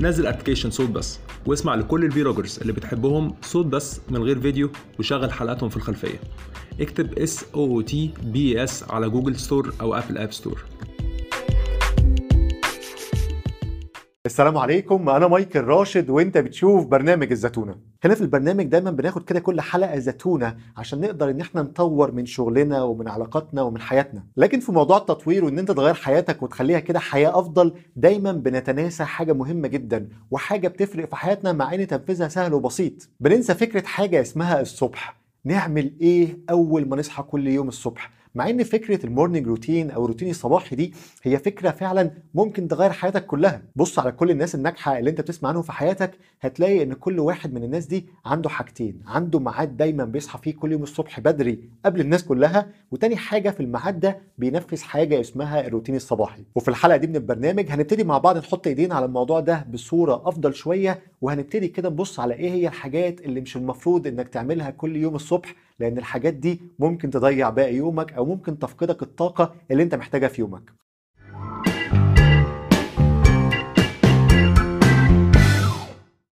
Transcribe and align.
نزل 0.00 0.26
application 0.26 0.70
صوت 0.70 0.90
بس 0.90 1.18
واسمع 1.46 1.74
لكل 1.74 2.04
ال 2.04 2.10
vloggers 2.10 2.58
اللي 2.60 2.72
بتحبهم 2.72 3.34
صوت 3.42 3.66
بس 3.66 4.00
من 4.10 4.22
غير 4.22 4.40
فيديو 4.40 4.70
وشغل 4.98 5.32
حلقاتهم 5.32 5.68
في 5.68 5.76
الخلفية. 5.76 6.20
اكتب 6.80 7.18
S 7.18 7.44
O 7.54 7.80
T 7.80 8.10
B 8.22 8.64
S 8.64 8.84
على 8.90 9.08
Google 9.08 9.36
Store 9.36 9.74
أو 9.80 9.94
Apple 9.94 10.18
App 10.18 10.32
Store 10.32 10.64
السلام 14.26 14.58
عليكم 14.58 15.08
أنا 15.08 15.28
مايكل 15.28 15.60
راشد 15.64 16.10
وأنت 16.10 16.38
بتشوف 16.38 16.86
برنامج 16.86 17.30
الزتونة. 17.30 17.76
هنا 18.04 18.14
في 18.14 18.20
البرنامج 18.20 18.64
دايما 18.64 18.90
بناخد 18.90 19.24
كده 19.24 19.40
كل 19.40 19.60
حلقة 19.60 19.98
زتونة 19.98 20.56
عشان 20.76 21.00
نقدر 21.00 21.30
إن 21.30 21.40
إحنا 21.40 21.62
نطور 21.62 22.12
من 22.12 22.26
شغلنا 22.26 22.82
ومن 22.82 23.08
علاقاتنا 23.08 23.62
ومن 23.62 23.80
حياتنا. 23.80 24.24
لكن 24.36 24.60
في 24.60 24.72
موضوع 24.72 24.96
التطوير 24.96 25.44
وإن 25.44 25.58
إنت 25.58 25.70
تغير 25.70 25.94
حياتك 25.94 26.42
وتخليها 26.42 26.78
كده 26.80 26.98
حياة 26.98 27.38
أفضل 27.38 27.74
دايما 27.96 28.32
بنتناسى 28.32 29.04
حاجة 29.04 29.32
مهمة 29.32 29.68
جدا 29.68 30.08
وحاجة 30.30 30.68
بتفرق 30.68 31.08
في 31.08 31.16
حياتنا 31.16 31.52
مع 31.52 31.74
إن 31.74 31.86
تنفيذها 31.86 32.28
سهل 32.28 32.54
وبسيط. 32.54 33.08
بننسى 33.20 33.54
فكرة 33.54 33.86
حاجة 33.86 34.20
اسمها 34.20 34.60
الصبح. 34.60 35.16
نعمل 35.44 35.92
إيه 36.00 36.38
أول 36.50 36.88
ما 36.88 36.96
نصحى 36.96 37.22
كل 37.22 37.46
يوم 37.48 37.68
الصبح؟ 37.68 38.10
مع 38.34 38.50
إن 38.50 38.64
فكرة 38.64 39.06
morning 39.06 39.46
routine 39.46 39.90
أو 39.90 40.04
الروتين 40.04 40.30
الصباحي 40.30 40.76
دي 40.76 40.94
هي 41.22 41.38
فكرة 41.38 41.70
فعلا 41.70 42.10
ممكن 42.34 42.68
تغير 42.68 42.90
حياتك 42.92 43.26
كلها. 43.26 43.62
بص 43.76 43.98
على 43.98 44.12
كل 44.12 44.30
الناس 44.30 44.54
الناجحة 44.54 44.98
اللي 44.98 45.10
أنت 45.10 45.20
بتسمع 45.20 45.48
عنهم 45.48 45.62
في 45.62 45.72
حياتك 45.72 46.10
هتلاقي 46.40 46.82
إن 46.82 46.92
كل 46.92 47.18
واحد 47.20 47.54
من 47.54 47.64
الناس 47.64 47.86
دي 47.86 48.06
عنده 48.24 48.48
حاجتين 48.48 49.00
عنده 49.06 49.38
ميعاد 49.40 49.76
دايما 49.76 50.04
بيصحى 50.04 50.38
فيه 50.42 50.54
كل 50.54 50.72
يوم 50.72 50.82
الصبح 50.82 51.20
بدري 51.20 51.58
قبل 51.84 52.00
الناس 52.00 52.24
كلها 52.24 52.66
وتاني 52.90 53.16
حاجة 53.16 53.50
في 53.50 53.60
الميعاد 53.60 54.00
ده 54.00 54.18
بينفذ 54.38 54.82
حاجة 54.82 55.20
اسمها 55.20 55.66
الروتين 55.66 55.96
الصباحي. 55.96 56.44
وفي 56.54 56.68
الحلقة 56.68 56.96
دي 56.96 57.06
من 57.06 57.16
البرنامج 57.16 57.70
هنبتدي 57.70 58.04
مع 58.04 58.18
بعض 58.18 58.36
نحط 58.38 58.66
إيدينا 58.66 58.94
على 58.94 59.04
الموضوع 59.04 59.40
ده 59.40 59.66
بصورة 59.72 60.22
أفضل 60.28 60.54
شوية 60.54 61.00
وهنبتدي 61.24 61.68
كده 61.68 61.88
نبص 61.88 62.20
على 62.20 62.34
إيه 62.34 62.50
هي 62.50 62.68
الحاجات 62.68 63.20
اللي 63.20 63.40
مش 63.40 63.56
المفروض 63.56 64.06
إنك 64.06 64.28
تعملها 64.28 64.70
كل 64.70 64.96
يوم 64.96 65.14
الصبح 65.14 65.54
لأن 65.78 65.98
الحاجات 65.98 66.34
دي 66.34 66.60
ممكن 66.78 67.10
تضيع 67.10 67.50
باقي 67.50 67.74
يومك 67.74 68.12
أو 68.12 68.24
ممكن 68.26 68.58
تفقدك 68.58 69.02
الطاقة 69.02 69.54
اللي 69.70 69.82
أنت 69.82 69.94
محتاجها 69.94 70.28
في 70.28 70.40
يومك. 70.40 70.83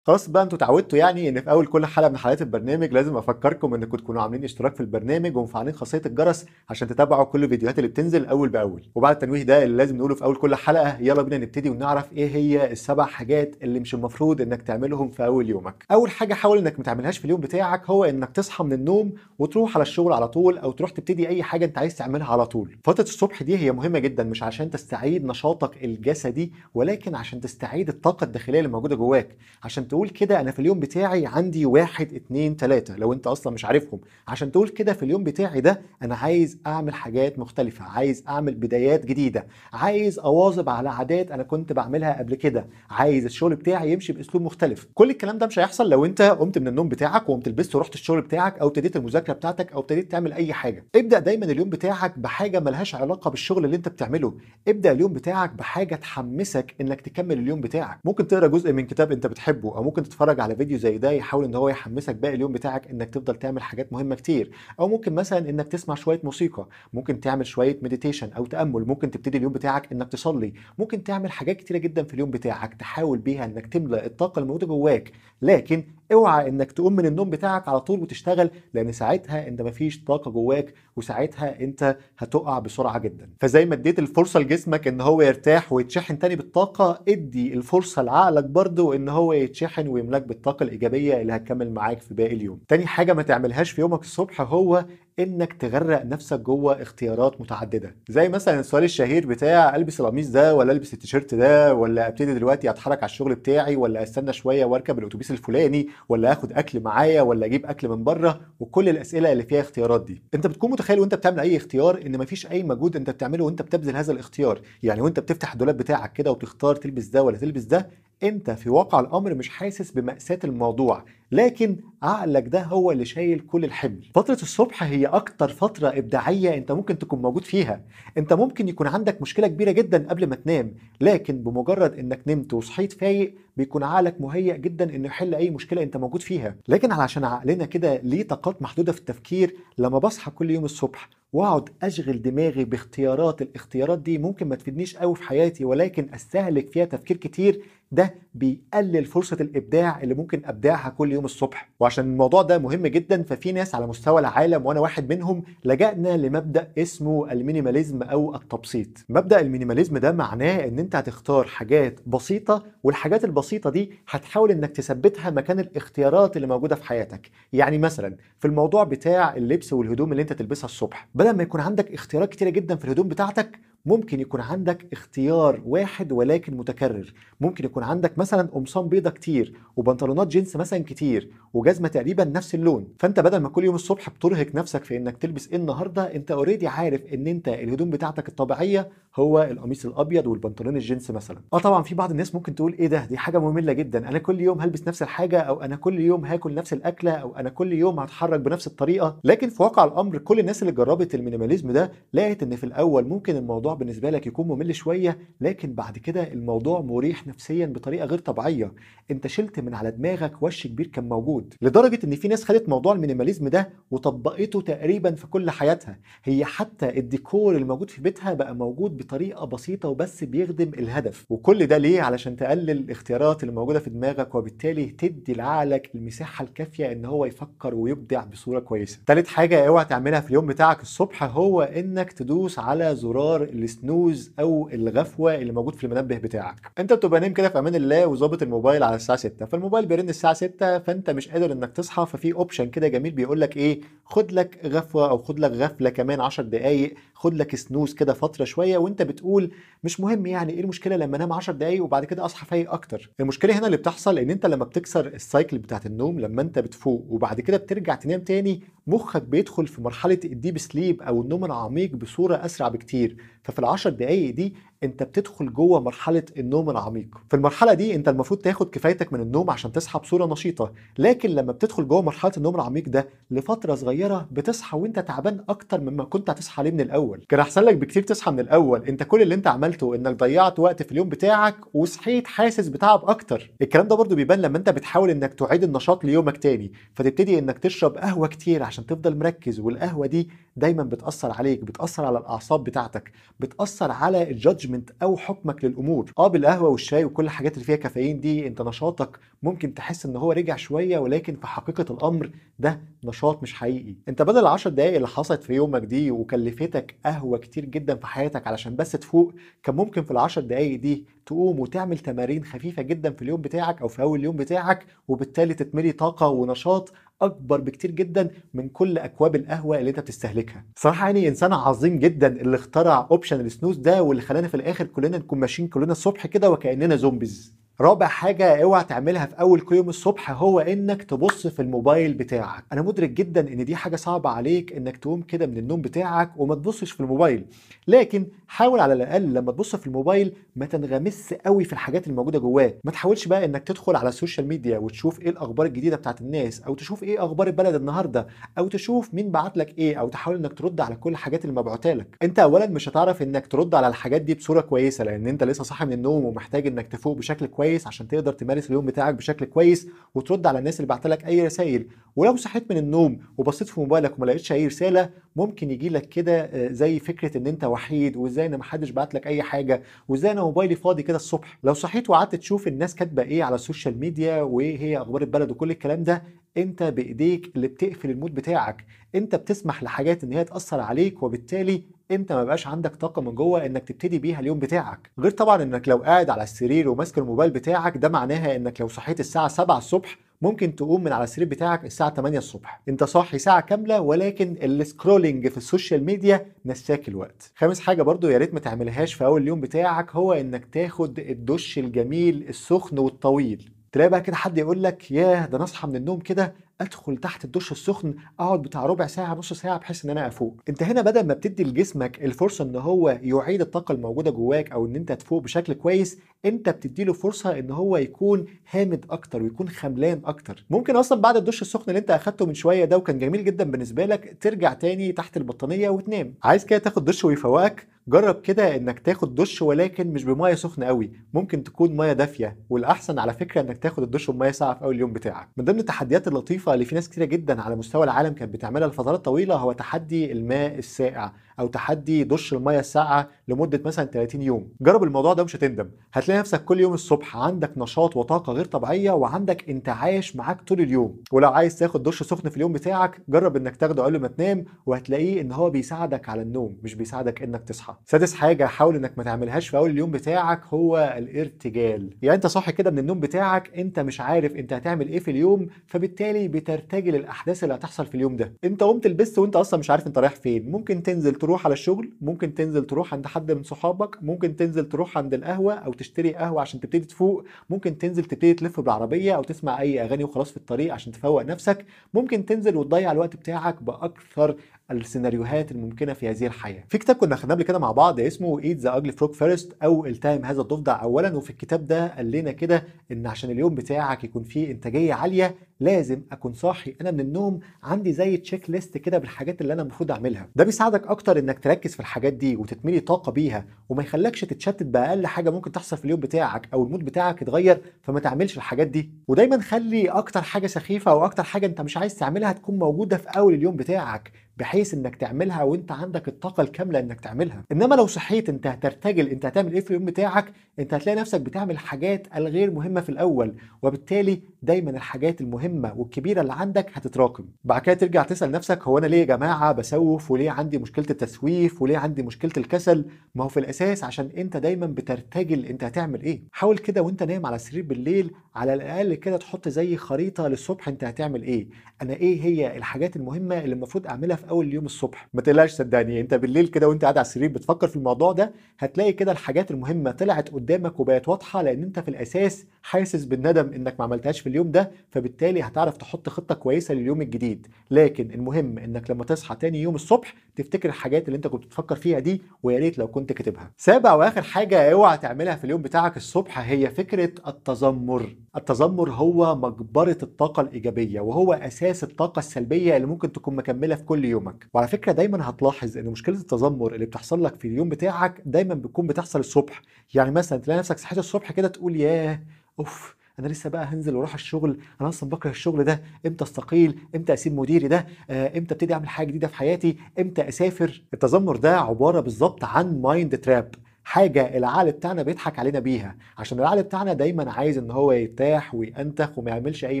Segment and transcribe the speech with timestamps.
[0.06, 3.74] خلاص بقى أنتوا اتعودتوا يعني ان في اول كل حلقة من حلقات البرنامج لازم افكركم
[3.74, 8.26] انكم تكونوا عاملين اشتراك في البرنامج ومفعلين خاصية الجرس عشان تتابعوا كل الفيديوهات اللي بتنزل
[8.26, 8.82] اول باول.
[8.94, 12.28] وبعد التنويه ده اللي لازم نقوله في اول كل حلقة يلا بينا نبتدي ونعرف إيه
[12.34, 15.84] هي السبع حاجات اللي مش المفروض انك تعملهم في اول يومك.
[15.92, 19.74] اول حاجة حاول انك ما تعملهاش في اليوم بتاعك هو انك تصحى من النوم وتروح
[19.76, 22.76] على الشغل على طول أو تروح تبتدي اي حاجة انت عايز تعملها على طول.
[22.84, 28.24] فترة الصبح دي هي مهمة جدا مش عشان تستعيد نشاطك الجسدي ولكن عشان تستعيد الطاقة
[28.24, 32.96] الداخلية اللي موجودة جواك عشان تقول كده أنا في اليوم بتاعي عندي واحد اتنين تلاتة
[32.96, 34.00] لو أنت أصلا مش عارفهم.
[34.28, 39.06] عشان تقول كده في اليوم بتاعي ده أنا عايز أعمل حاجات مختلفة عايز أعمل بدايات
[39.06, 44.42] جديدة عايز أواظب على عادات أنا كنت بعملها قبل كده عايز الشغل بتاعي يمشي بأسلوب
[44.44, 44.88] مختلف.
[44.94, 48.20] كل الكلام ده مش هيحصل لو أنت قمت من النوم بتاعك وقمت لبست ورحت الشغل
[48.20, 50.86] بتاعك أو ابتديت المذاكرة بتاعتك أو ابتديت تعمل أي حاجة.
[50.94, 54.34] ابدأ دايما اليوم بتاعك بحاجة ملهاش علاقة بالشغل اللي أنت بتعمله.
[54.68, 57.98] ابدأ اليوم بتاعك بحاجة تحمسك إنك تكمل اليوم بتاعك.
[58.04, 61.44] ممكن تقرأ جزء من كتاب أنت بتحبه أو ممكن تتفرج على فيديو زي ده يحاول
[61.44, 64.50] إن هو يحمسك باقي اليوم بتاعك إنك تفضل تعمل حاجات مهمة كتير.
[64.80, 66.68] أو ممكن مثلا إنك تسمع شوية موسيقى.
[66.92, 68.84] ممكن تعمل شوية meditation أو تأمل.
[68.86, 70.52] ممكن تبتدي اليوم بتاعك إنك تصلي.
[70.78, 72.74] ممكن تعمل حاجات كتيرة جدا في اليوم بتاعك.
[72.74, 75.12] تحاول بيها إنك تملى الطاقة الموجوده جواك.
[75.42, 80.30] لكن اوعى إنك تقوم من النوم بتاعك على طول وتشتغل لأن ساعتها أنت مفيش طاقة
[80.30, 83.30] جواك وساعتها أنت هتقع بسرعة جدا.
[83.40, 88.96] فزي ما اديت الفرصة لجسمك إن هو يرتاح ويتشحن تاني بالطاقة ادي الفرصة لعقلك برضه
[88.96, 92.60] إن هو يتشحن ويملاك بالطاقة الإيجابية اللي هتكمل معاك في باقي اليوم.
[92.68, 94.84] تاني حاجة ما تعملهاش في يومك الصبح هو
[95.18, 97.96] إنك تغرق نفسك جوه اختيارات متعددة.
[98.08, 102.70] زي مثلا السؤال الشهير بتاع ألبس القميص ده ولا ألبس التيشيرت ده ولا أبتدي دلوقتي
[102.70, 107.46] أتحرك على الشغل بتاعي ولا أستنى شوية وأركب الأتوبيس الفلاني ولا آخد أكل معايا ولا
[107.46, 110.22] أجيب أكل من بره وكل الأسئلة اللي فيها اختيارات دي.
[110.34, 113.96] أنت بتكون متخيل وأنت بتعمل أي اختيار إن مفيش أي مجهود أنت بتعمله وأنت بتبذل
[113.96, 114.60] هذا الاختيار.
[114.82, 117.88] يعني وأنت بتفتح الدولاب بتاعك كده وتختار تلبس ده ولا تلبس ده
[118.22, 121.04] انت في واقع الأمر مش حاسس بمأساة الموضوع.
[121.32, 126.72] لكن عقلك ده هو اللي شايل كل الحمل فترة الصبح هي أكتر فترة إبداعية أنت
[126.72, 127.80] ممكن تكون موجود فيها.
[128.18, 132.92] أنت ممكن يكون عندك مشكلة كبيرة جدا قبل ما تنام لكن بمجرد إنك نمت وصحيت
[132.92, 136.56] فايق بيكون عقلك مهيئ جدا إنه يحل أي مشكلة أنت موجود فيها.
[136.68, 141.68] لكن علشان عقلنا كده ليه طاقات محدودة في التفكير لما بصحى كل يوم الصبح وأقعد
[141.82, 147.16] أشغل دماغي باختيارات الاختيارات دي ممكن ما تفيدنيش قوي في حياتي ولكن أستهلك فيها تفكير
[147.16, 147.62] كتير
[147.92, 151.68] ده بيقلل فرصة الإبداع اللي ممكن أبدعها كل يوم الصبح.
[151.80, 156.68] وعشان الموضوع ده مهم جدا ففي ناس على مستوى العالم وأنا واحد منهم لجأنا لمبدأ
[156.78, 158.88] اسمه ال minimalism أو التبسيط.
[159.08, 164.70] مبدأ ال minimalism ده معناه إن أنت هتختار حاجات بسيطة والحاجات البسيطة دي هتحاول إنك
[164.70, 167.30] تثبتها مكان الاختيارات اللي موجودة في حياتك.
[167.52, 171.08] يعني مثلا في الموضوع بتاع اللبس والهدوم اللي أنت تلبسها الصبح.
[171.14, 176.12] بدل ما يكون عندك اختيارات كتيرة جدا في الهدوم بتاعتك ممكن يكون عندك اختيار واحد
[176.12, 177.12] ولكن متكرر.
[177.40, 182.88] ممكن يكون عندك مثلا قمصان بيضة كتير وبنطلونات جينز مثلا كتير وجزمة تقريبا نفس اللون.
[182.98, 186.66] فأنت بدل ما كل يوم الصبح بترهق نفسك في إنك تلبس إيه النهارده أنت already
[186.66, 191.38] عارف إن أنت الهدوم بتاعتك الطبيعية هو القميص الأبيض والبنطلون الجينز مثلا.
[191.52, 194.08] آه طبعا في بعض الناس ممكن تقول إيه ده؟ دي حاجة مملة جدا.
[194.08, 197.50] أنا كل يوم هلبس نفس الحاجة أو أنا كل يوم هاكل نفس الأكلة أو أنا
[197.50, 199.20] كل يوم هتحرك بنفس الطريقة.
[199.24, 203.08] لكن في واقع الأمر كل الناس اللي جربت ال minimalism ده لقت إن في الأول
[203.08, 208.18] ممكن الموضوع بالنسبة لك يكون ممل شوية لكن بعد كده الموضوع مريح نفسيا بطريقة غير
[208.18, 208.72] طبيعية.
[209.10, 211.54] أنت شلت من على دماغك وش كبير كان موجود.
[211.62, 215.98] لدرجة إن في ناس خدت موضوع ال minimalism ده وطبقته تقريبا في كل حياتها.
[216.24, 221.24] هي حتى الديكور الموجود في بيتها بقى موجود بطريقة بسيطة وبس بيخدم الهدف.
[221.30, 226.92] وكل ده ليه؟ علشان تقلل الاختيارات اللي موجودة في دماغك وبالتالي تدي لعقلك المساحة الكافية
[226.92, 228.98] إن هو يفكر ويبدع بصورة كويسة.
[229.06, 234.32] تالت حاجة اوعى تعملها في اليوم بتاعك الصبح هو إنك تدوس على زرار ال snooze
[234.40, 236.70] أو الغفوة اللي موجود في المنبه بتاعك.
[236.78, 240.34] أنت بتبقى نايم كده في أمان الله وظابط الموبايل على الساعة 6 فالموبايل بيرن الساعة
[240.34, 244.58] 6 فأنت مش قادر إنك تصحى ففي option كده جميل بيقول لك إيه؟ خد لك
[244.66, 249.50] غفوة أو خد لك غفلة كمان 10 دقائق خد لك snooze كده فترة شوية بتقول
[249.84, 253.10] مش مهم يعني إيه المشكلة لما انام 10 دقائق وبعد كده اصحى فايق أكتر.
[253.20, 257.06] المشكلة هنا اللي بتحصل ان انت لما بتكسر ال cycle بتاعت النوم لما انت بتفوق
[257.08, 261.92] وبعد كده بترجع تنام تاني مخك بيدخل في مرحلة ال deep sleep أو النوم العميق
[261.96, 263.16] بصورة أسرع بكتير.
[263.44, 267.06] ففي العشر دقايق دي أنت بتدخل جوه مرحلة النوم العميق.
[267.30, 270.72] في المرحلة دي أنت المفروض تاخد كفايتك من النوم عشان تصحى بصورة نشيطة.
[270.98, 276.04] لكن لما بتدخل جوه مرحلة النوم العميق ده لفترة صغيرة بتصحى وأنت تعبان أكتر مما
[276.04, 277.24] كنت هتصحى عليه من الأول.
[277.28, 278.84] كان أحسن لك بكتير تصحى من الأول.
[278.84, 283.50] أنت كل اللي أنت عملته إنك ضيعت وقت في اليوم بتاعك وصحيت حاسس بتعب أكتر.
[283.62, 286.72] الكلام ده برضو بيبان لما أنت بتحاول إنك تعيد النشاط ليومك تاني.
[286.94, 292.18] فتبتدي إنك تشرب قهوة كتير عشان تفضل مركز والقهوة دي دايما بتأثر عليك بتأثر على
[292.18, 296.12] الأعصاب بتاعتك بتأثر على الجادجمنت أو حكمك للأمور.
[296.18, 300.32] آه بالقهوة والشاي وكل الحاجات اللي فيها كافيين دي أنت نشاطك ممكن تحس إن هو
[300.32, 303.94] رجع شوية ولكن في حقيقة الأمر ده نشاط مش حقيقي.
[304.08, 308.46] أنت بدل العشر دقايق اللي حصلت في يومك دي وكلفتك قهوة كتير جدا في حياتك
[308.46, 309.32] علشان بس تفوق
[309.62, 313.88] كان ممكن في العشر دقايق دي تقوم وتعمل تمارين خفيفة جدا في اليوم بتاعك أو
[313.88, 316.92] في أول اليوم بتاعك وبالتالي تتملي طاقة ونشاط
[317.22, 320.64] أكبر بكتير جدا من كل أكواب القهوة اللي أنت بتستهلكها.
[320.76, 324.86] صراحة يعني إنسان عظيم جدا اللي اخترع option ال snooze ده واللي خلانا في الآخر
[324.86, 329.76] كلنا نكون ماشيين كلنا الصبح كده وكأننا zombies رابع حاجة اوعى تعملها في أول كل
[329.76, 334.30] يوم الصبح هو إنك تبص في الموبايل بتاعك، أنا مدرك جدا إن دي حاجة صعبة
[334.30, 337.44] عليك إنك تقوم كده من النوم بتاعك وما تبصش في الموبايل،
[337.88, 342.38] لكن حاول على الأقل لما تبص في الموبايل ما تنغمس قوي في الحاجات اللي موجودة
[342.38, 346.20] جواه، ما تحاولش بقى إنك تدخل على ال social media وتشوف إيه الأخبار الجديدة بتاعت
[346.20, 348.26] الناس أو تشوف إيه أخبار البلد النهاردة
[348.58, 351.92] أو تشوف مين بعت لك إيه أو تحاول إنك ترد على كل الحاجات اللي مبعوتة
[351.92, 355.64] لك، أنت أولا مش هتعرف إنك ترد على الحاجات دي بصورة كويسة لأن أنت لسه
[355.64, 359.88] صاحي من النوم ومحتاج إنك تفوق بشكل كويس عشان تقدر تمارس اليوم بتاعك بشكل كويس
[360.14, 361.86] وترد على الناس اللي بعت لك أي رسائل.
[362.16, 366.50] ولو صحيت من النوم وبصيت في موبايلك وما لقيتش أي رسالة ممكن يجي لك كده
[366.72, 370.40] زي فكرة إن أنت وحيد وإزاي أنا ما حدش بعت لك أي حاجة وإزاي أنا
[370.42, 371.58] موبايلي فاضي كده الصبح.
[371.64, 375.50] لو صحيت وقعدت تشوف الناس كاتبة إيه على ال social media وإيه هي أخبار البلد
[375.50, 376.22] وكل الكلام ده
[376.56, 378.84] أنت بإيديك اللي بتقفل ال mood بتاعك.
[379.14, 381.82] أنت بتسمح لحاجات إن هي تأثر عليك وبالتالي
[382.12, 385.10] انت ما بقاش عندك طاقة من جوه انك تبتدي بيها اليوم بتاعك.
[385.18, 389.20] غير طبعا انك لو قاعد على السرير وماسك الموبايل بتاعك ده معناها انك لو صحيت
[389.20, 392.82] الساعة 7 الصبح ممكن تقوم من على السرير بتاعك الساعة 8 الصبح.
[392.88, 397.52] انت صاحي ساعة كاملة ولكن ال scrolling في ال social media نساك الوقت.
[397.56, 401.78] خامس حاجة برضو يا ريت ما تعملهاش في أول اليوم بتاعك هو انك تاخد الدش
[401.78, 403.70] الجميل السخن والطويل.
[403.92, 405.46] تلاقي بقى كده حد يقول لك ياه!
[405.46, 409.52] ده أنا أصحى من النوم كده ادخل تحت الدش السخن اقعد بتاع ربع ساعة نص
[409.52, 410.56] ساعة بحيث إن أنا أفوق.
[410.68, 414.96] أنت هنا بدل ما بتدي لجسمك الفرصة إن هو يعيد الطاقة الموجودة جواك أو إن
[414.96, 420.20] أنت تفوق بشكل كويس أنت بتدي له فرصة إن هو يكون هامد أكتر ويكون خملان
[420.24, 420.64] أكتر.
[420.70, 424.04] ممكن أصلا بعد الدش السخن اللي أنت أخدته من شوية ده وكان جميل جدا بالنسبة
[424.06, 426.34] لك ترجع تاني تحت البطانية وتنام.
[426.42, 431.12] عايز كده تاخد دش ويفوقك؟ جرب كده إنك تاخد دش ولكن مش بمية سخنة قوي
[431.34, 435.12] ممكن تكون مية دافية والأحسن على فكرة إنك تاخد الدش بمية ساقعة في أول يوم
[435.12, 435.48] بتاعك.
[435.56, 439.24] من ضمن التحديات اللطيفة اللي في ناس كتيرة جدا على مستوى العالم كانت بتعملها لفترات
[439.24, 444.68] طويلة هو تحدي الماء الساقع أو تحدي دش المية الساقعة لمدة مثلا 30 يوم.
[444.80, 445.88] جرب الموضوع ده مش هتندم.
[446.12, 451.16] هتلاقي نفسك كل يوم الصبح عندك نشاط وطاقة غير طبيعية وعندك انتعاش معاك طول اليوم.
[451.32, 455.40] ولو عايز تاخد دش سخن في اليوم بتاعك جرب إنك تاخده قبل ما تنام وهتلاقيه
[455.40, 457.94] إن هو بيساعدك على النوم مش بيساعدك إنك تصحى.
[458.04, 462.10] سادس حاجة حاول إنك ما تعملهاش في أول اليوم بتاعك هو الارتجال.
[462.22, 465.66] يعني أنت صاحي كده من النوم بتاعك أنت مش عارف أنت هتعمل إيه في اليوم
[465.86, 468.52] فبالتالي بترتجل الأحداث اللي هتحصل في اليوم ده.
[468.64, 470.70] انت قمت لبست وانت أصلا مش عارف انت رايح فين.
[470.70, 475.18] ممكن تنزل تروح على الشغل ممكن تنزل تروح عند حد من صحابك ممكن تنزل تروح
[475.18, 477.44] عند القهوة أو تشتري قهوة عشان تبتدي تفوق.
[477.70, 481.86] ممكن تنزل تبتدي تلف بالعربية أو تسمع أي أغاني وخلاص في الطريق عشان تفوق نفسك.
[482.14, 484.56] ممكن تنزل وتضيع الوقت بتاعك بأكثر
[484.92, 486.84] السيناريوهات الممكنة في هذه الحياة.
[486.88, 490.06] في كتاب كنا خدناه قبل كده مع بعض اسمه Eat the Ugly Frog First أو
[490.06, 494.42] التهم هذا الضفدع اولا وفي الكتاب ده قال لنا كده إن عشان اليوم بتاعك يكون
[494.42, 496.94] فيه إنتاجية عالية لازم أكون صاحي.
[497.00, 500.48] أنا من النوم عندي زي checklist كده بالحاجات اللي أنا المفروض أعملها.
[500.56, 505.26] ده بيساعدك أكتر إنك تركز في الحاجات دي وتتملي طاقة بيها وما يخلكش تتشتت بأقل
[505.26, 509.10] حاجة ممكن تحصل في اليوم بتاعك أو ال mood بتاعك يتغير فما تعملش الحاجات دي.
[509.28, 513.28] ودايما خلي أكتر حاجة سخيفة أو أكتر حاجة أنت مش عايز تعملها تكون موجودة في
[513.28, 514.32] أول اليوم بتاعك.
[514.62, 517.64] بحيث إنك تعملها وأنت عندك الطاقة الكاملة إنك تعملها.
[517.72, 521.78] إنما لو صحيت أنت هترتجل أنت هتعمل إيه في اليوم بتاعك؟ أنت هتلاقي نفسك بتعمل
[521.78, 527.44] حاجات الغير مهمة في الأول وبالتالي دايما الحاجات المهمة والكبيرة اللي عندك هتتراكم.
[527.64, 531.82] بعد كده ترجع تسأل نفسك هو أنا ليه يا جماعة بسوف وليه عندي مشكلة التسويف
[531.82, 533.04] وليه عندي مشكلة الكسل؟
[533.34, 536.42] ما هو في الأساس عشان أنت دايما بترتجل أنت هتعمل إيه.
[536.52, 541.04] حاول كده وأنت نايم على السرير بالليل على الأقل كده تحط زي خريطة للصبح أنت
[541.04, 541.66] هتعمل إيه.
[542.02, 546.20] أنا إيه هي الحاجات المهمة اللي المفروض أعملها في أول اليوم الصبح؟ ما تقلقش صدقني
[546.20, 550.10] أنت بالليل كده وأنت قاعد على السرير بتفكر في الموضوع ده هتلاقي كده الحاجات المهمة
[550.10, 554.70] طلعت قدامك وبقت واضحة لأن أنت في الأساس حاسس بالندم إنك ما عملتهاش في اليوم
[554.70, 557.66] ده فبالتالي هتعرف تحط خطة كويسة لليوم الجديد.
[557.90, 562.18] لكن المهم إنك لما تصحى تاني يوم الصبح تفتكر الحاجات اللي أنت كنت بتفكر فيها
[562.18, 563.70] دي ويا ريت لو كنت كاتبها.
[563.76, 568.36] سابع وآخر حاجة اوعى تعملها في اليوم بتاعك الصبح هي فكرة التذمر.
[568.56, 574.24] التذمر هو مقبره الطاقة الإيجابية وهو أساس الطاقة السلبية اللي ممكن تكون مكملة في كل
[574.24, 574.66] يومك.
[574.74, 579.06] وعلى فكرة دايما هتلاحظ إن مشكلة التذمر اللي بتحصل لك في اليوم بتاعك دايما بتكون
[579.06, 579.82] بتحصل الصبح.
[580.14, 582.40] يعني مثلا تلاقي نفسك صحيت الصبح كده تقول ياه
[582.78, 587.32] أوف أنا لسه بقى هنزل وأروح الشغل أنا أصلا بكره الشغل ده إمتى أستقيل؟ إمتى
[587.32, 591.80] أسيب مديري ده؟ آه، إمتى أبتدي أعمل حاجة جديدة في حياتي؟ إمتى أسافر؟ التذمر ده
[591.80, 597.52] عبارة بالظبط عن مايند تراب حاجة العقل بتاعنا بيضحك علينا بيها عشان العقل بتاعنا دايما
[597.52, 600.00] عايز إن هو يرتاح وينتخ وما يعملش أي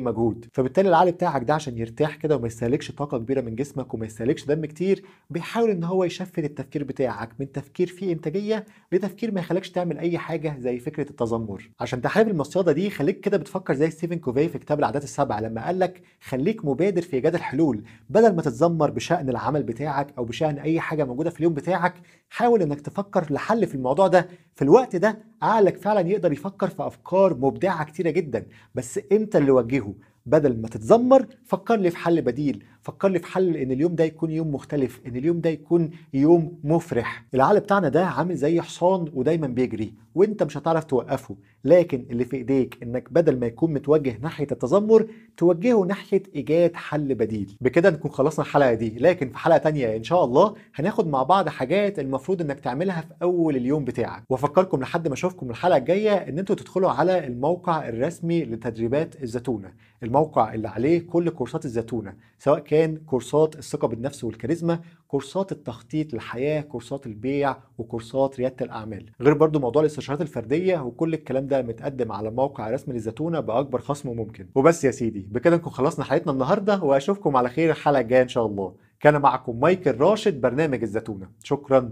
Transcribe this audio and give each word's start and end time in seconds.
مجهود. 0.00 0.46
فبالتالي 0.52 0.88
العقل 0.88 1.12
بتاعك 1.12 1.42
ده 1.44 1.54
عشان 1.54 1.78
يرتاح 1.78 2.16
كده 2.16 2.36
وما 2.36 2.46
يستهلكش 2.46 2.90
طاقة 2.90 3.18
كبيرة 3.18 3.40
من 3.40 3.54
جسمك 3.54 3.94
وما 3.94 4.06
يستهلكش 4.06 4.44
دم 4.44 4.64
كتير 4.64 5.04
بيحاول 5.30 5.70
إن 5.70 5.84
هو 5.84 6.04
ي 6.04 6.10
shift 6.10 6.38
التفكير 6.38 6.84
بتاعك 6.84 7.30
من 7.40 7.52
تفكير 7.52 7.86
فيه 7.86 8.12
إنتاجية 8.12 8.64
لتفكير 8.92 9.32
ما 9.34 9.40
يخليكش 9.40 9.70
تعمل 9.70 9.98
أي 9.98 10.18
حاجة 10.18 10.56
زي 10.58 10.78
فكرة 10.78 11.10
التذمر. 11.10 11.70
عشان 11.80 12.02
تحارب 12.02 12.28
المصيدة 12.28 12.72
دي 12.72 12.90
خليك 12.90 13.20
كده 13.20 13.36
بتفكر 13.36 13.74
زي 13.74 13.90
ستيفن 13.90 14.18
كوفي 14.18 14.48
في 14.48 14.58
كتاب 14.58 14.78
العادات 14.78 15.04
السبعة 15.04 15.40
لما 15.40 15.64
قال 15.66 15.78
لك 15.78 16.02
خليك 16.20 16.64
مبادر 16.64 17.02
في 17.02 17.16
إيجاد 17.16 17.34
الحلول. 17.34 17.84
بدل 18.10 18.34
ما 18.36 18.42
تتذمر 18.42 18.90
بشأن 18.90 19.28
العمل 19.28 19.62
بتاعك 19.62 20.06
أو 20.18 20.24
بشأن 20.24 20.58
أي 20.58 20.80
حاجة 20.80 21.04
موجودة 21.04 21.30
في 21.30 21.38
اليوم 21.38 21.54
بتاعك 21.54 21.94
حاول 22.30 22.62
إنك 22.62 22.80
تفكر 22.80 23.26
لحل 23.32 23.66
في 23.66 23.74
الموضوع 23.74 23.91
ده. 23.94 24.28
في 24.54 24.62
الوقت 24.62 24.96
ده 24.96 25.18
عقلك 25.42 25.76
فعلا 25.76 26.00
يقدر 26.08 26.32
يفكر 26.32 26.68
في 26.68 26.86
أفكار 26.86 27.34
مبدعة 27.34 27.84
كتيرة 27.84 28.10
جدا 28.10 28.46
بس 28.74 29.00
انت 29.12 29.36
اللي 29.36 29.50
وجهه 29.50 29.94
بدل 30.26 30.60
ما 30.60 30.68
تتذمر 30.68 31.26
فكر 31.44 31.76
لي 31.76 31.90
في 31.90 31.96
حل 31.96 32.22
بديل. 32.22 32.64
فكر 32.82 33.08
لي 33.08 33.18
في 33.18 33.26
حل 33.26 33.56
إن 33.56 33.70
اليوم 33.72 33.94
ده 33.94 34.04
يكون 34.04 34.30
يوم 34.30 34.54
مختلف 34.54 35.00
إن 35.06 35.16
اليوم 35.16 35.40
ده 35.40 35.50
يكون 35.50 35.90
يوم 36.14 36.58
مفرح. 36.64 37.24
العقل 37.34 37.60
بتاعنا 37.60 37.88
ده 37.88 38.04
عامل 38.06 38.36
زي 38.36 38.60
حصان 38.60 39.04
ودايما 39.14 39.46
بيجري 39.46 39.94
وإنت 40.14 40.42
مش 40.42 40.56
هتعرف 40.56 40.84
توقفه. 40.84 41.36
لكن 41.64 42.06
اللي 42.10 42.24
في 42.24 42.36
إيديك 42.36 42.78
إنك 42.82 43.12
بدل 43.12 43.38
ما 43.38 43.46
يكون 43.46 43.72
متوجه 43.72 44.18
ناحية 44.22 44.46
التذمر 44.52 45.06
توجهه 45.36 45.84
ناحية 45.84 46.22
إيجاد 46.34 46.74
حل 46.76 47.14
بديل. 47.14 47.56
بكده 47.60 47.90
نكون 47.90 48.10
خلصنا 48.10 48.44
الحلقة 48.44 48.74
دي. 48.74 48.98
لكن 48.98 49.30
في 49.30 49.38
حلقة 49.38 49.58
تانية 49.58 49.96
إن 49.96 50.02
شاء 50.02 50.24
الله 50.24 50.54
هناخد 50.74 51.08
مع 51.08 51.22
بعض 51.22 51.48
حاجات 51.48 51.98
المفروض 51.98 52.40
إنك 52.42 52.60
تعملها 52.60 53.00
في 53.00 53.14
أول 53.22 53.56
اليوم 53.56 53.84
بتاعك. 53.84 54.22
وأفكركم 54.30 54.80
لحد 54.80 55.08
ما 55.08 55.14
أشوفكم 55.14 55.50
الحلقة 55.50 55.76
الجاية 55.76 56.12
إن 56.14 56.38
أنتوا 56.38 56.56
تدخلوا 56.56 56.90
على 56.90 57.26
الموقع 57.26 57.88
الرسمي 57.88 58.44
لتدريبات 58.44 59.22
الزتونة. 59.22 59.72
الموقع 60.02 60.54
اللي 60.54 60.68
عليه 60.68 61.06
كل 61.06 61.30
كورسات 61.30 61.64
الزتونة 61.64 62.14
سواء 62.38 62.58
كان 62.72 62.96
كورسات 62.96 63.58
الثقة 63.58 63.88
بالنفس 63.88 64.24
والكاريزما 64.24 64.80
كورسات 65.08 65.52
التخطيط 65.52 66.14
للحياة 66.14 66.60
كورسات 66.60 67.06
البيع 67.06 67.56
وكورسات 67.78 68.38
ريادة 68.38 68.64
الأعمال. 68.64 69.10
غير 69.20 69.34
برضو 69.34 69.58
موضوع 69.58 69.82
الاستشارات 69.82 70.20
الفردية 70.20 70.78
وكل 70.78 71.14
الكلام 71.14 71.46
ده 71.46 71.62
متقدم 71.62 72.12
على 72.12 72.30
موقع 72.30 72.70
رسمي 72.70 72.94
للزتونه 72.94 73.40
بأكبر 73.40 73.80
خصم 73.80 74.16
ممكن. 74.16 74.46
وبس 74.54 74.84
يا 74.84 74.90
سيدي 74.90 75.28
بكده 75.30 75.56
نكون 75.56 75.72
خلصنا 75.72 76.04
حلقتنا 76.04 76.32
النهارده 76.32 76.82
وأشوفكم 76.82 77.36
على 77.36 77.48
خير 77.48 77.70
الحلقة 77.70 78.00
الجاية 78.00 78.22
إن 78.22 78.28
شاء 78.28 78.46
الله. 78.46 78.74
كان 79.00 79.20
معكم 79.20 79.60
مايكل 79.60 79.98
راشد 79.98 80.40
برنامج 80.40 80.82
الزتونة. 80.82 81.28
شكرا. 81.42 81.90